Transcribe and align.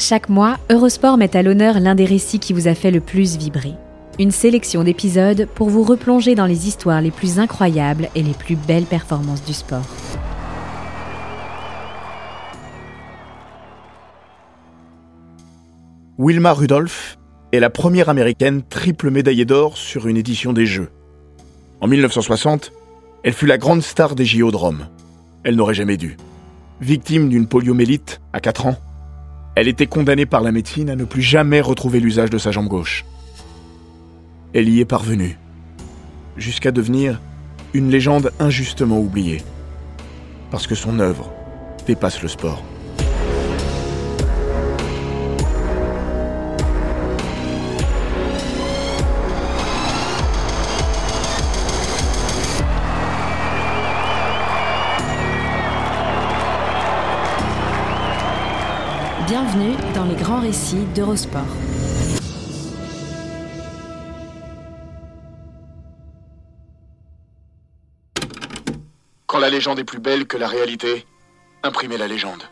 Chaque 0.00 0.28
mois, 0.28 0.58
Eurosport 0.70 1.18
met 1.18 1.36
à 1.36 1.42
l'honneur 1.42 1.80
l'un 1.80 1.96
des 1.96 2.04
récits 2.04 2.38
qui 2.38 2.52
vous 2.52 2.68
a 2.68 2.74
fait 2.74 2.92
le 2.92 3.00
plus 3.00 3.36
vibrer. 3.36 3.74
Une 4.20 4.30
sélection 4.30 4.84
d'épisodes 4.84 5.48
pour 5.56 5.70
vous 5.70 5.82
replonger 5.82 6.36
dans 6.36 6.46
les 6.46 6.68
histoires 6.68 7.00
les 7.00 7.10
plus 7.10 7.40
incroyables 7.40 8.08
et 8.14 8.22
les 8.22 8.32
plus 8.32 8.54
belles 8.54 8.84
performances 8.84 9.44
du 9.44 9.52
sport. 9.52 9.86
Wilma 16.16 16.52
Rudolph 16.52 17.18
est 17.50 17.60
la 17.60 17.70
première 17.70 18.08
américaine 18.08 18.62
triple 18.62 19.10
médaillée 19.10 19.46
d'or 19.46 19.76
sur 19.76 20.06
une 20.06 20.16
édition 20.16 20.52
des 20.52 20.66
Jeux. 20.66 20.90
En 21.80 21.88
1960, 21.88 22.70
elle 23.24 23.32
fut 23.32 23.46
la 23.46 23.58
grande 23.58 23.82
star 23.82 24.14
des 24.14 24.24
JO 24.24 24.52
de 24.52 24.56
Rome. 24.56 24.86
Elle 25.42 25.56
n'aurait 25.56 25.74
jamais 25.74 25.96
dû. 25.96 26.16
Victime 26.80 27.28
d'une 27.28 27.48
poliomélite 27.48 28.20
à 28.32 28.38
4 28.38 28.66
ans, 28.66 28.76
elle 29.58 29.66
était 29.66 29.88
condamnée 29.88 30.24
par 30.24 30.42
la 30.42 30.52
médecine 30.52 30.88
à 30.88 30.94
ne 30.94 31.02
plus 31.02 31.20
jamais 31.20 31.60
retrouver 31.60 31.98
l'usage 31.98 32.30
de 32.30 32.38
sa 32.38 32.52
jambe 32.52 32.68
gauche. 32.68 33.04
Elle 34.54 34.68
y 34.68 34.78
est 34.78 34.84
parvenue, 34.84 35.36
jusqu'à 36.36 36.70
devenir 36.70 37.20
une 37.74 37.90
légende 37.90 38.30
injustement 38.38 39.00
oubliée, 39.00 39.42
parce 40.52 40.68
que 40.68 40.76
son 40.76 41.00
œuvre 41.00 41.32
dépasse 41.88 42.22
le 42.22 42.28
sport. 42.28 42.62
Bienvenue 59.28 59.74
dans 59.94 60.06
les 60.06 60.14
grands 60.14 60.40
récits 60.40 60.86
d'Eurosport. 60.94 61.42
Quand 69.26 69.38
la 69.38 69.50
légende 69.50 69.80
est 69.80 69.84
plus 69.84 70.00
belle 70.00 70.26
que 70.26 70.38
la 70.38 70.48
réalité, 70.48 71.04
imprimez 71.62 71.98
la 71.98 72.08
légende. 72.08 72.42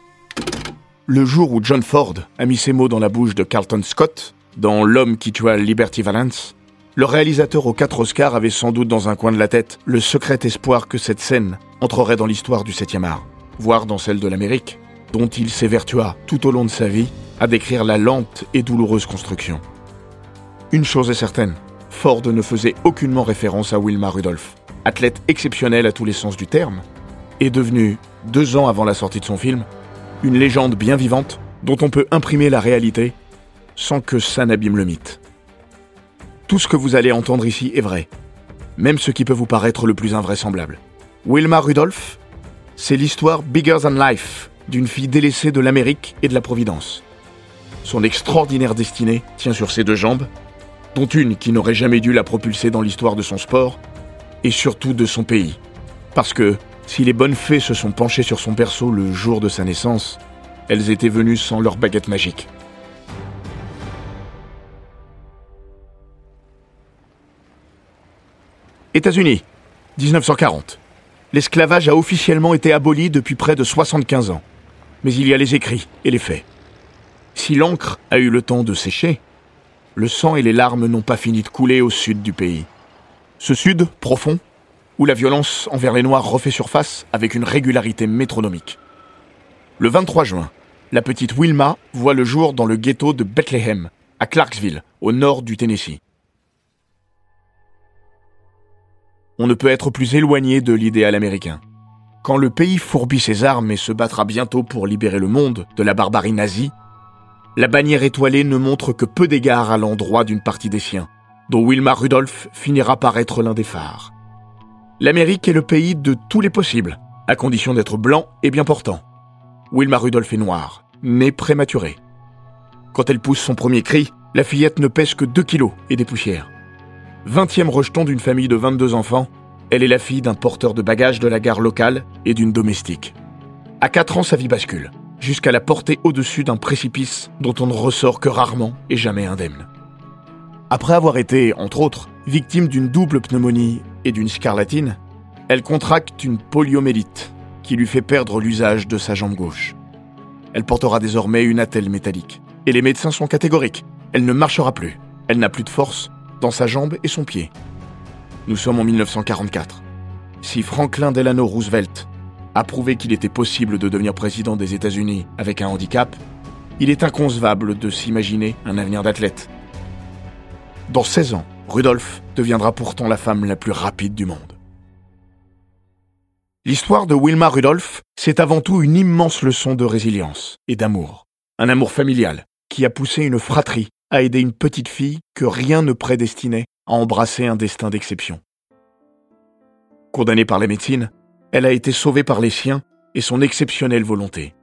Le 1.07 1.25
jour 1.25 1.51
où 1.55 1.61
John 1.63 1.83
Ford 1.83 2.13
a 2.37 2.45
mis 2.45 2.59
ces 2.59 2.75
mots 2.75 2.89
dans 2.89 2.99
la 2.99 3.09
bouche 3.09 3.35
de 3.35 3.43
Carlton 3.43 3.81
Scott, 3.83 4.35
dans 4.59 4.85
L'homme 4.85 5.17
qui 5.17 5.33
tua 5.33 5.57
Liberty 5.57 6.03
Valance, 6.03 6.57
le 6.95 7.07
réalisateur 7.07 7.67
aux 7.67 7.73
quatre 7.73 8.01
Oscars 8.01 8.35
avait 8.35 8.51
sans 8.51 8.73
doute 8.73 8.89
dans 8.89 9.09
un 9.09 9.17
coin 9.17 9.33
de 9.33 9.39
la 9.39 9.49
tête 9.49 9.79
le 9.87 10.01
secret 10.01 10.41
espoir 10.43 10.89
que 10.89 10.99
cette 10.99 11.21
scène 11.21 11.59
entrerait 11.81 12.17
dans 12.17 12.27
l'histoire 12.27 12.65
du 12.65 12.73
7e 12.73 13.05
art, 13.05 13.25
voire 13.59 13.87
dans 13.87 13.97
celle 13.97 14.21
de 14.21 14.29
l'Amérique, 14.29 14.79
dont 15.13 15.27
il 15.27 15.51
s'évertua 15.51 16.17
tout 16.27 16.47
au 16.47 16.51
long 16.51 16.65
de 16.65 16.71
sa 16.71 16.89
vie 16.89 17.09
à 17.41 17.47
décrire 17.47 17.85
la 17.85 17.99
lente 17.99 18.45
et 18.55 18.63
douloureuse 18.63 19.07
construction. 19.07 19.61
Une 20.73 20.85
chose 20.85 21.11
est 21.11 21.15
certaine, 21.15 21.55
Ford 21.91 22.23
ne 22.27 22.43
faisait 22.43 22.75
aucunement 22.85 23.23
référence 23.23 23.73
à 23.73 23.79
Wilma 23.79 24.11
Rudolph, 24.11 24.55
athlète 24.85 25.23
exceptionnelle 25.29 25.87
à 25.87 25.93
tous 25.93 26.05
les 26.05 26.13
sens 26.13 26.37
du 26.37 26.47
terme, 26.47 26.81
et 27.41 27.51
devenue, 27.51 27.99
deux 28.27 28.57
ans 28.57 28.69
avant 28.69 28.85
la 28.85 28.95
sortie 28.95 29.21
de 29.21 29.25
son 29.25 29.37
film, 29.37 29.65
une 30.23 30.39
légende 30.39 30.75
bien 30.75 30.97
vivante 30.97 31.41
dont 31.63 31.77
on 31.83 31.91
peut 31.91 32.07
imprimer 32.11 32.51
la 32.51 32.61
réalité 32.61 33.13
sans 33.75 34.01
que 34.01 34.19
ça 34.19 34.47
n'abîme 34.47 34.77
le 34.77 34.85
mythe. 34.85 35.21
Tout 36.49 36.59
ce 36.59 36.69
que 36.69 36.77
vous 36.77 36.97
allez 36.97 37.13
entendre 37.13 37.47
ici 37.47 37.73
est 37.75 37.81
vrai, 37.81 38.09
même 38.77 38.99
ce 38.99 39.11
qui 39.11 39.25
peut 39.25 39.33
vous 39.33 39.47
paraître 39.47 39.87
le 39.87 39.95
plus 39.95 40.15
invraisemblable. 40.15 40.79
Wilma 41.27 41.61
Rudolph, 41.61 42.19
c'est 42.77 42.97
l'histoire 42.97 43.43
bigger 43.43 43.79
than 43.83 43.91
life 43.91 44.51
d'une 44.69 44.87
fille 44.87 45.09
délaissée 45.09 45.53
de 45.53 45.61
l'Amérique 45.61 46.17
et 46.23 46.29
de 46.29 46.35
la 46.35 46.41
Providence. 46.41 47.03
Son 47.85 48.03
extraordinaire 48.03 48.75
destinée 48.75 49.23
tient 49.37 49.53
sur 49.53 49.71
ses 49.71 49.85
deux 49.85 49.95
jambes, 49.95 50.27
dont 50.95 51.07
une 51.07 51.37
qui 51.37 51.53
n'aurait 51.53 51.75
jamais 51.75 52.01
dû 52.01 52.13
la 52.13 52.25
propulser 52.25 52.71
dans 52.71 52.83
l'histoire 52.83 53.17
de 53.17 53.23
son 53.23 53.39
sport, 53.39 53.79
et 54.45 54.51
surtout 54.51 54.93
de 54.93 55.07
son 55.07 55.25
pays. 55.25 55.59
Parce 56.15 56.33
que, 56.33 56.57
si 56.87 57.05
les 57.05 57.13
bonnes 57.13 57.35
fées 57.35 57.61
se 57.61 57.75
sont 57.75 57.93
penchées 57.93 58.23
sur 58.23 58.41
son 58.41 58.53
berceau 58.53 58.91
le 58.91 59.13
jour 59.13 59.41
de 59.41 59.49
sa 59.49 59.65
naissance, 59.65 60.19
elles 60.69 60.91
étaient 60.91 61.09
venues 61.09 61.37
sans 61.37 61.61
leur 61.61 61.77
baguette 61.77 62.09
magique. 62.09 62.49
États-Unis, 68.95 69.45
1940. 69.99 70.79
L'esclavage 71.33 71.89
a 71.89 71.95
officiellement 71.95 72.55
été 72.55 72.73
aboli 72.73 73.11
depuis 73.11 73.35
près 73.35 73.55
de 73.55 73.63
75 73.63 74.31
ans. 74.31 74.43
Mais 75.05 75.15
il 75.15 75.29
y 75.29 75.35
a 75.35 75.37
les 75.37 75.55
écrits 75.55 75.89
et 76.05 76.11
les 76.11 76.19
faits. 76.19 76.45
Si 77.35 77.55
l'encre 77.55 77.99
a 78.11 78.19
eu 78.19 78.31
le 78.31 78.43
temps 78.43 78.65
de 78.65 78.75
sécher, 78.75 79.21
le 79.95 80.09
sang 80.09 80.37
et 80.37 80.43
les 80.43 80.53
larmes 80.53 80.87
n'ont 80.87 81.03
pas 81.03 81.17
fini 81.17 81.43
de 81.43 81.49
couler 81.49 81.81
au 81.81 81.91
sud 81.91 82.23
du 82.23 82.33
pays. 82.33 82.65
Ce 83.39 83.55
sud 83.55 83.87
profond, 84.01 84.39
où 84.99 85.05
la 85.05 85.15
violence 85.15 85.69
envers 85.71 85.93
les 85.93 86.03
Noirs 86.03 86.29
refait 86.29 86.51
surface 86.51 87.07
avec 87.13 87.35
une 87.35 87.45
régularité 87.45 88.07
métronomique. 88.07 88.79
Le 89.79 89.89
23 89.89 90.25
juin, 90.25 90.51
la 90.93 91.03
petite 91.03 91.37
Wilma 91.37 91.77
voit 91.93 92.15
le 92.15 92.25
jour 92.25 92.55
dans 92.55 92.65
le 92.65 92.77
ghetto 92.77 93.13
de 93.13 93.25
Bethlehem, 93.25 93.91
à 94.21 94.27
Clarksville, 94.27 94.83
au 95.01 95.13
nord 95.13 95.43
du 95.43 95.57
Tennessee. 95.57 95.99
On 99.39 99.47
ne 99.47 99.55
peut 99.55 99.69
être 99.69 99.91
plus 99.91 100.15
éloigné 100.15 100.63
de 100.63 100.73
l'idéal 100.73 101.15
américain. 101.15 101.61
Quand 102.27 102.39
le 102.39 102.51
pays 102.51 102.79
fourbit 102.79 103.21
ses 103.21 103.45
armes 103.45 103.71
et 103.71 103.77
se 103.77 103.93
battra 103.93 104.25
bientôt 104.25 104.65
pour 104.65 104.89
libérer 104.89 105.21
le 105.21 105.29
monde 105.29 105.65
de 105.77 105.83
la 105.85 105.95
barbarie 105.95 106.33
nazie, 106.33 106.73
la 107.57 107.69
bannière 107.69 108.03
étoilée 108.03 108.43
ne 108.43 108.57
montre 108.57 108.93
que 108.93 109.05
peu 109.05 109.29
d'égards 109.29 109.71
à 109.71 109.79
l'endroit 109.79 110.25
d'une 110.25 110.41
partie 110.41 110.69
des 110.69 110.81
siens, 110.81 111.07
dont 111.51 111.65
Wilma 111.65 111.95
Rudolph 111.95 112.49
finira 112.53 112.97
par 112.97 113.17
être 113.17 113.45
l'un 113.45 113.55
des 113.55 113.63
phares. 113.63 114.13
L'Amérique 114.99 115.47
est 115.47 115.53
le 115.53 115.63
pays 115.63 115.95
de 115.95 116.17
tous 116.29 116.41
les 116.41 116.51
possibles, 116.51 116.99
à 117.29 117.37
condition 117.37 117.75
d'être 117.75 117.97
blanc 117.97 118.27
et 118.43 118.51
bien 118.51 118.65
portant. 118.65 118.99
Wilma 119.71 119.99
Rudolph 119.99 120.33
est 120.33 120.37
noire, 120.37 120.83
née 121.05 121.31
prématurée. 121.31 121.95
Quand 122.93 123.09
elle 123.09 123.21
pousse 123.21 123.39
son 123.39 123.55
premier 123.55 123.83
cri, 123.83 124.13
la 124.35 124.43
fillette 124.43 124.81
ne 124.81 124.89
pèse 124.89 125.15
que 125.15 125.25
2 125.25 125.45
kilos 125.45 125.71
et 125.91 125.97
des 125.97 126.05
poussières. 126.05 126.51
Vingtième 127.25 127.71
rejeton 127.71 128.05
d'une 128.05 128.19
famille 128.19 128.49
de 128.49 128.57
22 128.57 128.95
enfants, 128.95 129.29
elle 129.71 129.83
est 129.83 129.89
la 129.89 129.99
fille 129.99 130.23
d'un 130.23 130.35
porteur 130.35 130.75
de 130.75 130.83
bagages 130.83 131.21
de 131.21 131.29
la 131.29 131.41
gare 131.41 131.61
locale 131.61 132.05
et 132.25 132.35
d'une 132.35 132.53
domestique. 132.53 133.15
À 133.81 133.89
4 133.89 134.19
ans, 134.19 134.23
sa 134.23 134.37
vie 134.37 134.49
bascule, 134.49 134.91
jusqu'à 135.21 135.53
la 135.53 135.61
porter 135.61 135.99
au-dessus 136.05 136.45
d'un 136.45 136.57
précipice 136.57 137.31
dont 137.41 137.55
on 137.61 137.67
ne 137.67 137.73
ressort 137.73 138.21
que 138.21 138.29
rarement 138.29 138.73
et 138.91 138.97
jamais 138.97 139.27
indemne. 139.27 139.67
Après 140.71 140.95
avoir 140.95 141.17
été, 141.17 141.53
entre 141.55 141.81
autres, 141.81 142.09
victime 142.27 142.69
d'une 142.69 142.89
double 142.89 143.21
pneumonie 143.21 143.83
et 144.05 144.13
d'une 144.13 144.29
scarlatine, 144.29 144.97
elle 145.49 145.63
contracte 145.63 146.25
une 146.25 146.39
poliomélite 146.39 147.33
qui 147.63 147.77
lui 147.77 147.87
fait 147.87 148.03
perdre 148.03 148.41
l'usage 148.41 148.89
de 148.89 148.99
sa 148.99 149.15
jambe 149.15 149.35
gauche. 149.35 149.75
Elle 150.55 150.65
portera 150.65 150.99
désormais 150.99 151.45
une 151.45 151.61
attelle 151.61 151.91
métallique. 151.91 152.41
Et 152.67 152.73
les 152.73 152.83
médecins 152.83 153.11
sont 153.11 153.27
catégoriques. 153.27 153.85
Elle 154.13 154.25
ne 154.25 154.33
marchera 154.33 154.73
plus. 154.73 154.99
Elle 155.29 155.39
n'a 155.39 155.49
plus 155.49 155.65
de 155.65 155.69
force 155.69 156.11
dans 156.41 156.51
sa 156.51 156.67
jambe 156.67 156.97
et 157.03 157.09
son 157.09 157.25
pied. 157.25 157.51
Nous 158.49 158.57
sommes 158.57 158.79
en 158.79 158.85
1944. 158.85 159.83
Si 160.41 160.63
Franklin 160.63 161.11
Delano 161.11 161.47
Roosevelt 161.47 162.07
a 162.55 162.63
prouvé 162.63 162.95
qu'il 162.95 163.13
était 163.13 163.29
possible 163.29 163.79
de 163.79 163.89
devenir 163.89 164.15
président 164.15 164.57
des 164.57 164.73
États-Unis 164.73 165.27
avec 165.37 165.63
un 165.63 165.69
handicap, 165.69 166.15
il 166.79 166.89
est 166.89 167.03
inconcevable 167.03 167.77
de 167.77 167.91
s'imaginer 167.91 168.55
un 168.65 168.79
avenir 168.79 169.03
d'athlète. 169.03 169.49
Dans 170.91 171.03
16 171.03 171.35
ans, 171.35 171.45
Rudolph 171.69 172.23
deviendra 172.37 172.71
pourtant 172.71 173.09
la 173.09 173.17
femme 173.17 173.45
la 173.45 173.57
plus 173.57 173.73
rapide 173.73 174.15
du 174.15 174.27
monde. 174.27 174.53
L'histoire 176.65 177.07
de 177.07 177.15
Wilma 177.15 177.49
Rudolph, 177.49 178.03
c'est 178.17 178.39
avant 178.39 178.61
tout 178.61 178.83
une 178.83 178.97
immense 178.97 179.43
leçon 179.43 179.75
de 179.75 179.85
résilience 179.85 180.57
et 180.69 180.77
d'amour. 180.77 181.25
Un 181.59 181.69
amour 181.69 181.91
familial 181.91 182.45
qui 182.69 182.85
a 182.85 182.91
poussé 182.91 183.25
une 183.25 183.39
fratrie 183.41 183.89
à 184.11 184.23
aider 184.23 184.41
une 184.41 184.53
petite 184.53 184.89
fille 184.89 185.19
que 185.35 185.45
rien 185.45 185.83
ne 185.83 185.93
prédestinait 185.93 186.67
à 186.87 186.93
embrasser 186.93 187.47
un 187.47 187.57
destin 187.57 187.91
d'exception. 187.91 188.41
Condamnée 190.17 190.47
par 190.47 190.59
la 190.59 190.67
médecine, 190.67 191.11
elle 191.53 191.67
a 191.67 191.73
été 191.73 191.93
sauvée 191.93 192.25
par 192.25 192.41
les 192.41 192.49
siens 192.49 192.81
et 193.15 193.21
son 193.21 193.43
exceptionnelle 193.43 194.03
volonté. 194.03 194.55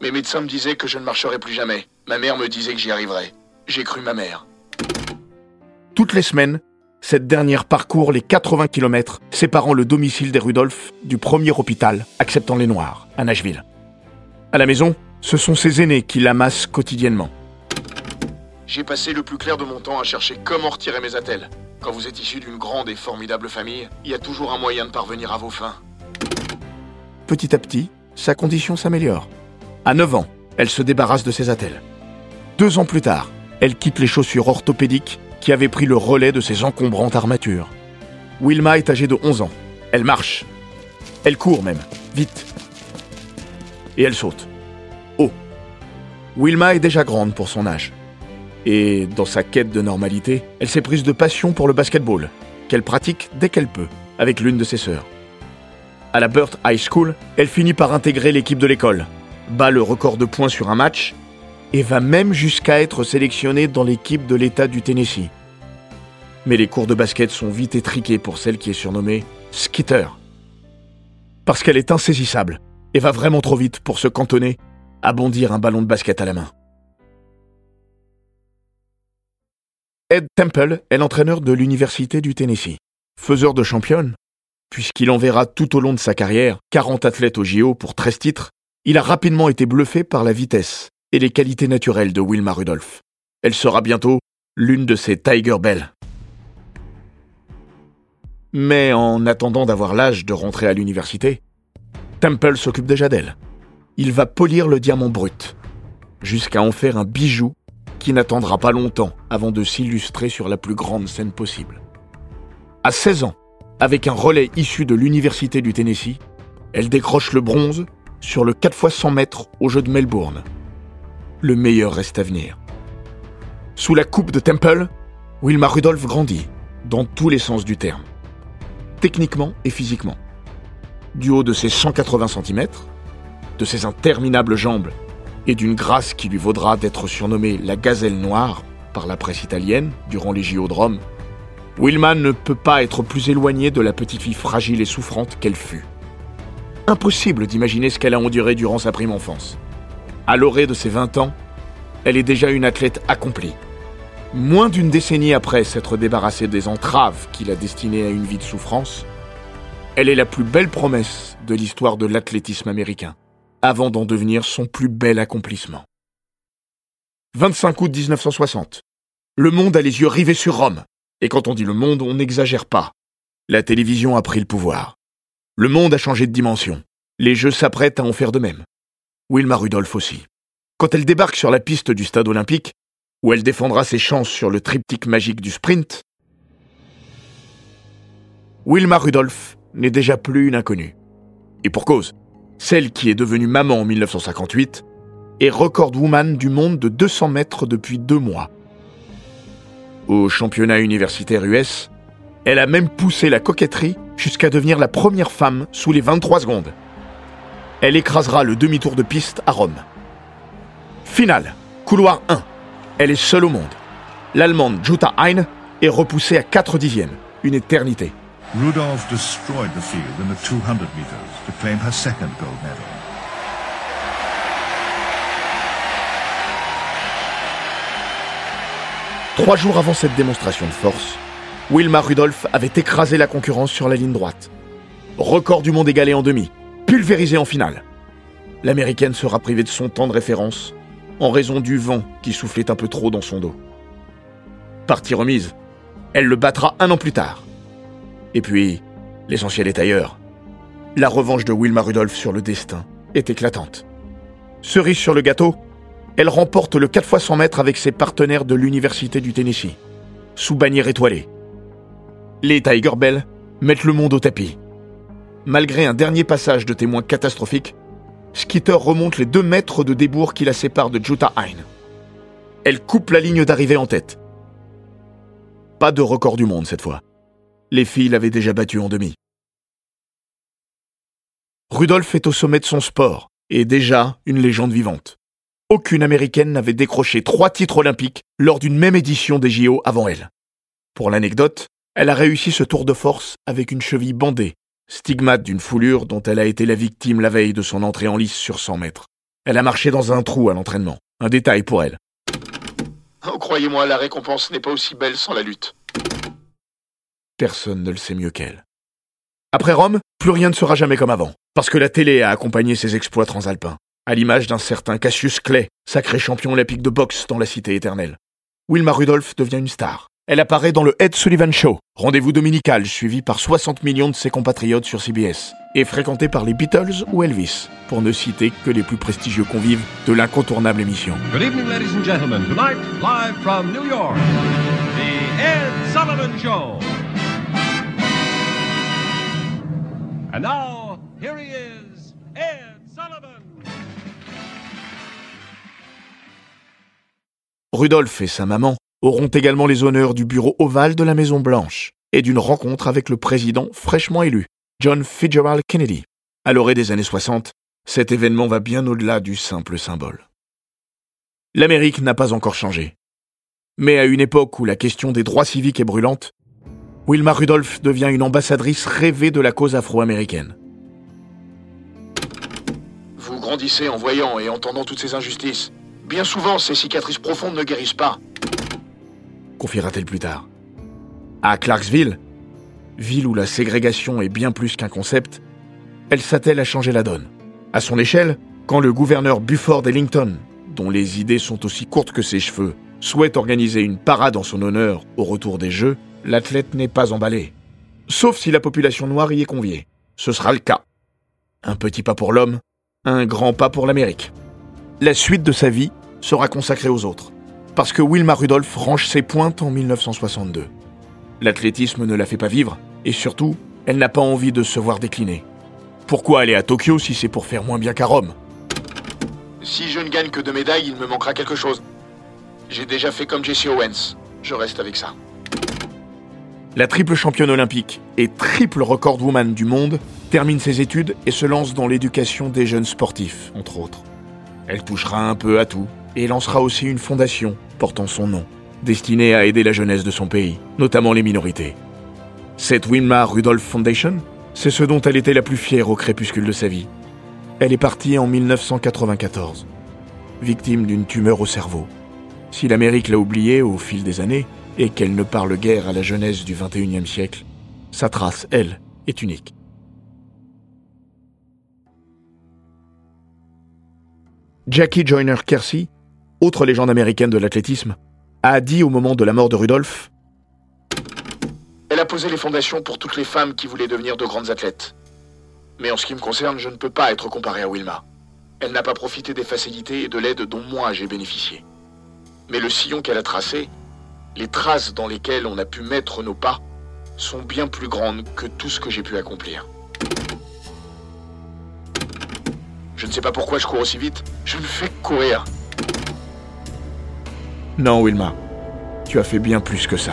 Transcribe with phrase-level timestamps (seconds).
[0.00, 1.88] Mes médecins me disaient que je ne marcherais plus jamais.
[2.06, 3.32] Ma mère me disait que j'y arriverais.
[3.66, 4.46] J'ai cru ma mère.
[5.96, 6.60] Toutes les semaines,
[7.00, 12.54] cette dernière parcourt les 80 km séparant le domicile des Rudolph du premier hôpital acceptant
[12.54, 13.64] les Noirs, à Nashville.
[14.52, 17.30] À la maison, ce sont ses aînés qui l'amassent quotidiennement.
[18.68, 21.50] J'ai passé le plus clair de mon temps à chercher comment retirer mes attelles.
[21.80, 24.86] Quand vous êtes issu d'une grande et formidable famille, il y a toujours un moyen
[24.86, 25.74] de parvenir à vos fins.
[27.26, 29.28] Petit à petit, sa condition s'améliore.
[29.84, 30.26] À 9 ans,
[30.56, 31.82] elle se débarrasse de ses attelles.
[32.58, 33.30] Deux ans plus tard,
[33.60, 37.68] elle quitte les chaussures orthopédiques qui avaient pris le relais de ses encombrantes armatures.
[38.40, 39.50] Wilma est âgée de 11 ans.
[39.92, 40.44] Elle marche.
[41.24, 41.78] Elle court même,
[42.14, 42.46] vite.
[43.96, 44.48] Et elle saute.
[45.18, 45.32] Haut.
[46.36, 47.92] Wilma est déjà grande pour son âge.
[48.66, 52.28] Et dans sa quête de normalité, elle s'est prise de passion pour le basketball,
[52.68, 53.86] qu'elle pratique dès qu'elle peut,
[54.18, 55.06] avec l'une de ses sœurs.
[56.12, 59.06] À la Burt High School, elle finit par intégrer l'équipe de l'école,
[59.50, 61.14] bat le record de points sur un match
[61.72, 65.30] et va même jusqu'à être sélectionnée dans l'équipe de l'État du Tennessee.
[66.44, 70.06] Mais les cours de basket sont vite étriqués pour celle qui est surnommée Skitter.
[71.44, 72.60] Parce qu'elle est insaisissable
[72.94, 74.56] et va vraiment trop vite pour se cantonner
[75.02, 76.48] à bondir un ballon de basket à la main.
[80.08, 82.76] Ed Temple est l'entraîneur de l'Université du Tennessee.
[83.20, 84.14] Faiseur de championne,
[84.70, 88.50] puisqu'il enverra tout au long de sa carrière 40 athlètes au JO pour 13 titres,
[88.84, 93.00] il a rapidement été bluffé par la vitesse et les qualités naturelles de Wilma Rudolph.
[93.42, 94.20] Elle sera bientôt
[94.56, 95.92] l'une de ses Tiger Bell.
[98.52, 101.42] Mais en attendant d'avoir l'âge de rentrer à l'université,
[102.20, 103.36] Temple s'occupe déjà d'elle.
[103.96, 105.56] Il va polir le diamant brut,
[106.22, 107.54] jusqu'à en faire un bijou
[107.98, 111.80] qui n'attendra pas longtemps avant de s'illustrer sur la plus grande scène possible.
[112.84, 113.34] À 16 ans,
[113.80, 116.18] avec un relais issu de l'Université du Tennessee,
[116.72, 117.86] elle décroche le bronze
[118.20, 120.42] sur le 4 x 100 mètres au jeu de Melbourne.
[121.40, 122.58] Le meilleur reste à venir.
[123.74, 124.88] Sous la coupe de Temple,
[125.42, 126.48] Wilma Rudolph grandit,
[126.86, 128.02] dans tous les sens du terme,
[129.00, 130.16] techniquement et physiquement.
[131.14, 132.66] Du haut de ses 180 cm,
[133.58, 134.90] de ses interminables jambes
[135.46, 138.62] et d'une grâce qui lui vaudra d'être surnommée la gazelle noire
[138.92, 140.74] par la presse italienne durant les JO de
[142.14, 145.84] ne peut pas être plus éloignée de la petite fille fragile et souffrante qu'elle fut.
[146.86, 149.58] Impossible d'imaginer ce qu'elle a enduré durant sa prime enfance.
[150.26, 151.32] À l'orée de ses 20 ans,
[152.04, 153.54] elle est déjà une athlète accomplie.
[154.34, 158.42] Moins d'une décennie après s'être débarrassée des entraves qui la destinaient à une vie de
[158.42, 159.04] souffrance,
[159.96, 163.14] elle est la plus belle promesse de l'histoire de l'athlétisme américain,
[163.66, 165.84] avant d'en devenir son plus bel accomplissement.
[167.36, 168.82] 25 août 1960.
[169.36, 170.84] Le monde a les yeux rivés sur Rome.
[171.20, 172.92] Et quand on dit le monde, on n'exagère pas.
[173.48, 174.96] La télévision a pris le pouvoir.
[175.56, 176.82] Le monde a changé de dimension.
[177.18, 178.64] Les Jeux s'apprêtent à en faire de même.
[179.30, 180.24] Wilma Rudolph aussi.
[180.78, 182.72] Quand elle débarque sur la piste du stade olympique,
[183.22, 186.02] où elle défendra ses chances sur le triptyque magique du sprint,
[188.64, 190.94] Wilma Rudolph n'est déjà plus une inconnue.
[191.64, 192.12] Et pour cause,
[192.58, 194.84] celle qui est devenue maman en 1958
[195.40, 198.50] est recordwoman du monde de 200 mètres depuis deux mois.
[200.08, 201.90] Au championnat universitaire US,
[202.44, 206.72] elle a même poussé la coquetterie jusqu'à devenir la première femme sous les 23 secondes.
[207.82, 209.74] Elle écrasera le demi-tour de piste à Rome.
[211.04, 211.54] Finale,
[211.84, 212.42] couloir 1.
[212.98, 213.64] Elle est seule au monde.
[214.34, 215.44] L'Allemande Jutta Hein
[215.82, 218.12] est repoussée à 4 dixièmes, une éternité.
[218.54, 222.86] Rudolph destroyed the field in the 200 meters to claim her second gold medal.
[229.36, 231.18] Trois jours avant cette démonstration de force,
[231.70, 234.48] Wilma Rudolph avait écrasé la concurrence sur la ligne droite.
[235.18, 236.50] Record du monde égalé en demi,
[236.86, 237.82] pulvérisé en finale.
[238.62, 240.72] L'américaine sera privée de son temps de référence
[241.18, 243.56] en raison du vent qui soufflait un peu trop dans son dos.
[244.86, 245.54] Partie remise,
[246.14, 247.42] elle le battra un an plus tard.
[248.36, 248.82] Et puis,
[249.30, 250.18] l'essentiel est ailleurs.
[250.94, 253.86] La revanche de Wilma Rudolph sur le destin est éclatante.
[254.60, 255.54] Cerise sur le gâteau,
[256.18, 259.74] elle remporte le 4 x 100 mètres avec ses partenaires de l'Université du Tennessee,
[260.34, 261.30] sous bannière étoilée.
[262.42, 263.24] Les Tiger Bell
[263.62, 264.58] mettent le monde au tapis.
[265.46, 267.74] Malgré un dernier passage de témoins catastrophique,
[268.34, 271.64] Skitter remonte les 2 mètres de débours qui la séparent de Jutta Hein.
[272.64, 274.18] Elle coupe la ligne d'arrivée en tête.
[275.78, 277.00] Pas de record du monde cette fois.
[277.70, 279.14] Les filles l'avaient déjà battue en demi.
[281.70, 285.16] Rudolph est au sommet de son sport et déjà une légende vivante.
[285.68, 290.30] Aucune américaine n'avait décroché trois titres olympiques lors d'une même édition des JO avant elle.
[290.94, 294.54] Pour l'anecdote, elle a réussi ce tour de force avec une cheville bandée,
[294.88, 298.16] stigmate d'une foulure dont elle a été la victime la veille de son entrée en
[298.16, 299.06] lice sur 100 mètres.
[299.44, 300.98] Elle a marché dans un trou à l'entraînement.
[301.18, 301.98] Un détail pour elle.
[303.26, 305.74] Oh, croyez-moi, la récompense n'est pas aussi belle sans la lutte.
[307.38, 308.64] Personne ne le sait mieux qu'elle.
[309.52, 312.74] Après Rome, plus rien ne sera jamais comme avant, parce que la télé a accompagné
[312.74, 313.76] ses exploits transalpins,
[314.06, 318.16] à l'image d'un certain Cassius Clay, sacré champion olympique de boxe dans la cité éternelle.
[318.70, 323.20] Wilma Rudolph devient une star, Elle apparaît dans le Ed Sullivan Show, rendez-vous dominical suivi
[323.20, 327.68] par 60 millions de ses compatriotes sur CBS, et fréquentée par les Beatles ou Elvis,
[327.88, 331.16] pour ne citer que les plus prestigieux convives de l'incontournable émission.
[331.32, 332.44] Good evening, ladies and gentlemen.
[332.44, 334.16] Tonight, live from New York,
[334.96, 336.95] The Ed Sullivan Show.
[340.36, 343.40] And now, here he is, Ed Sullivan.
[347.72, 351.92] Rudolph et sa maman auront également les honneurs du bureau ovale de la Maison Blanche
[352.12, 354.44] et d'une rencontre avec le président fraîchement élu,
[354.78, 356.04] John Fitzgerald Kennedy.
[356.44, 357.52] À l'orée des années 60,
[357.88, 360.28] cet événement va bien au-delà du simple symbole.
[361.54, 362.96] L'Amérique n'a pas encore changé.
[363.78, 366.32] Mais à une époque où la question des droits civiques est brûlante,
[367.08, 370.56] Wilma Rudolph devient une ambassadrice rêvée de la cause afro-américaine.
[373.16, 375.70] Vous grandissez en voyant et entendant toutes ces injustices.
[376.08, 378.18] Bien souvent, ces cicatrices profondes ne guérissent pas.
[379.58, 380.48] confiera-t-elle plus tard.
[381.42, 382.18] À Clarksville,
[382.98, 385.42] ville où la ségrégation est bien plus qu'un concept,
[386.10, 387.26] elle s'attelle à changer la donne.
[387.72, 388.36] À son échelle,
[388.66, 390.36] quand le gouverneur Buford Ellington,
[390.74, 394.60] dont les idées sont aussi courtes que ses cheveux, souhaite organiser une parade en son
[394.62, 397.52] honneur au retour des Jeux, l'athlète n'est pas emballé.
[398.08, 399.86] Sauf si la population noire y est conviée.
[400.16, 400.82] Ce sera le cas.
[401.62, 402.60] Un petit pas pour l'homme,
[403.04, 404.32] un grand pas pour l'Amérique.
[405.00, 405.90] La suite de sa vie
[406.20, 407.32] sera consacrée aux autres
[407.76, 410.64] parce que Wilma Rudolph range ses pointes en 1962.
[411.42, 413.54] L'athlétisme ne la fait pas vivre, et surtout,
[413.84, 415.44] elle n'a pas envie de se voir décliner.
[416.06, 418.32] Pourquoi aller à Tokyo si c'est pour faire moins bien qu'à Rome?
[419.62, 421.82] Si je ne gagne que deux médailles, il me manquera quelque chose.
[422.70, 424.16] J'ai déjà fait comme Jesse Owens.
[424.42, 425.12] Je reste avec ça.
[426.78, 431.72] La triple championne olympique et triple recordwoman du monde termine ses études et se lance
[431.72, 434.02] dans l'éducation des jeunes sportifs, entre autres.
[434.68, 438.44] Elle touchera un peu à tout et lancera aussi une fondation portant son nom,
[438.82, 441.74] destinée à aider la jeunesse de son pays, notamment les minorités.
[442.58, 444.18] Cette Wilma Rudolph Foundation,
[444.52, 446.88] c'est ce dont elle était la plus fière au crépuscule de sa vie.
[447.58, 449.66] Elle est partie en 1994,
[450.42, 451.86] victime d'une tumeur au cerveau.
[452.50, 454.46] Si l'Amérique l'a oubliée au fil des années,
[454.78, 457.44] et qu'elle ne parle guère à la jeunesse du XXIe siècle,
[457.90, 459.54] sa trace, elle, est unique.
[464.68, 465.88] Jackie Joyner Kersey,
[466.40, 467.96] autre légende américaine de l'athlétisme,
[468.42, 470.10] a dit au moment de la mort de Rudolph
[471.88, 474.94] Elle a posé les fondations pour toutes les femmes qui voulaient devenir de grandes athlètes.
[475.80, 478.04] Mais en ce qui me concerne, je ne peux pas être comparé à Wilma.
[478.60, 481.64] Elle n'a pas profité des facilités et de l'aide dont moi j'ai bénéficié.
[482.50, 483.68] Mais le sillon qu'elle a tracé,
[484.36, 486.60] les traces dans lesquelles on a pu mettre nos pas,
[487.16, 489.66] sont bien plus grandes que tout ce que j'ai pu accomplir.
[492.96, 495.44] Je ne sais pas pourquoi je cours aussi vite, je ne fais que courir.
[497.78, 498.34] Non, Wilma,
[499.06, 500.12] tu as fait bien plus que ça.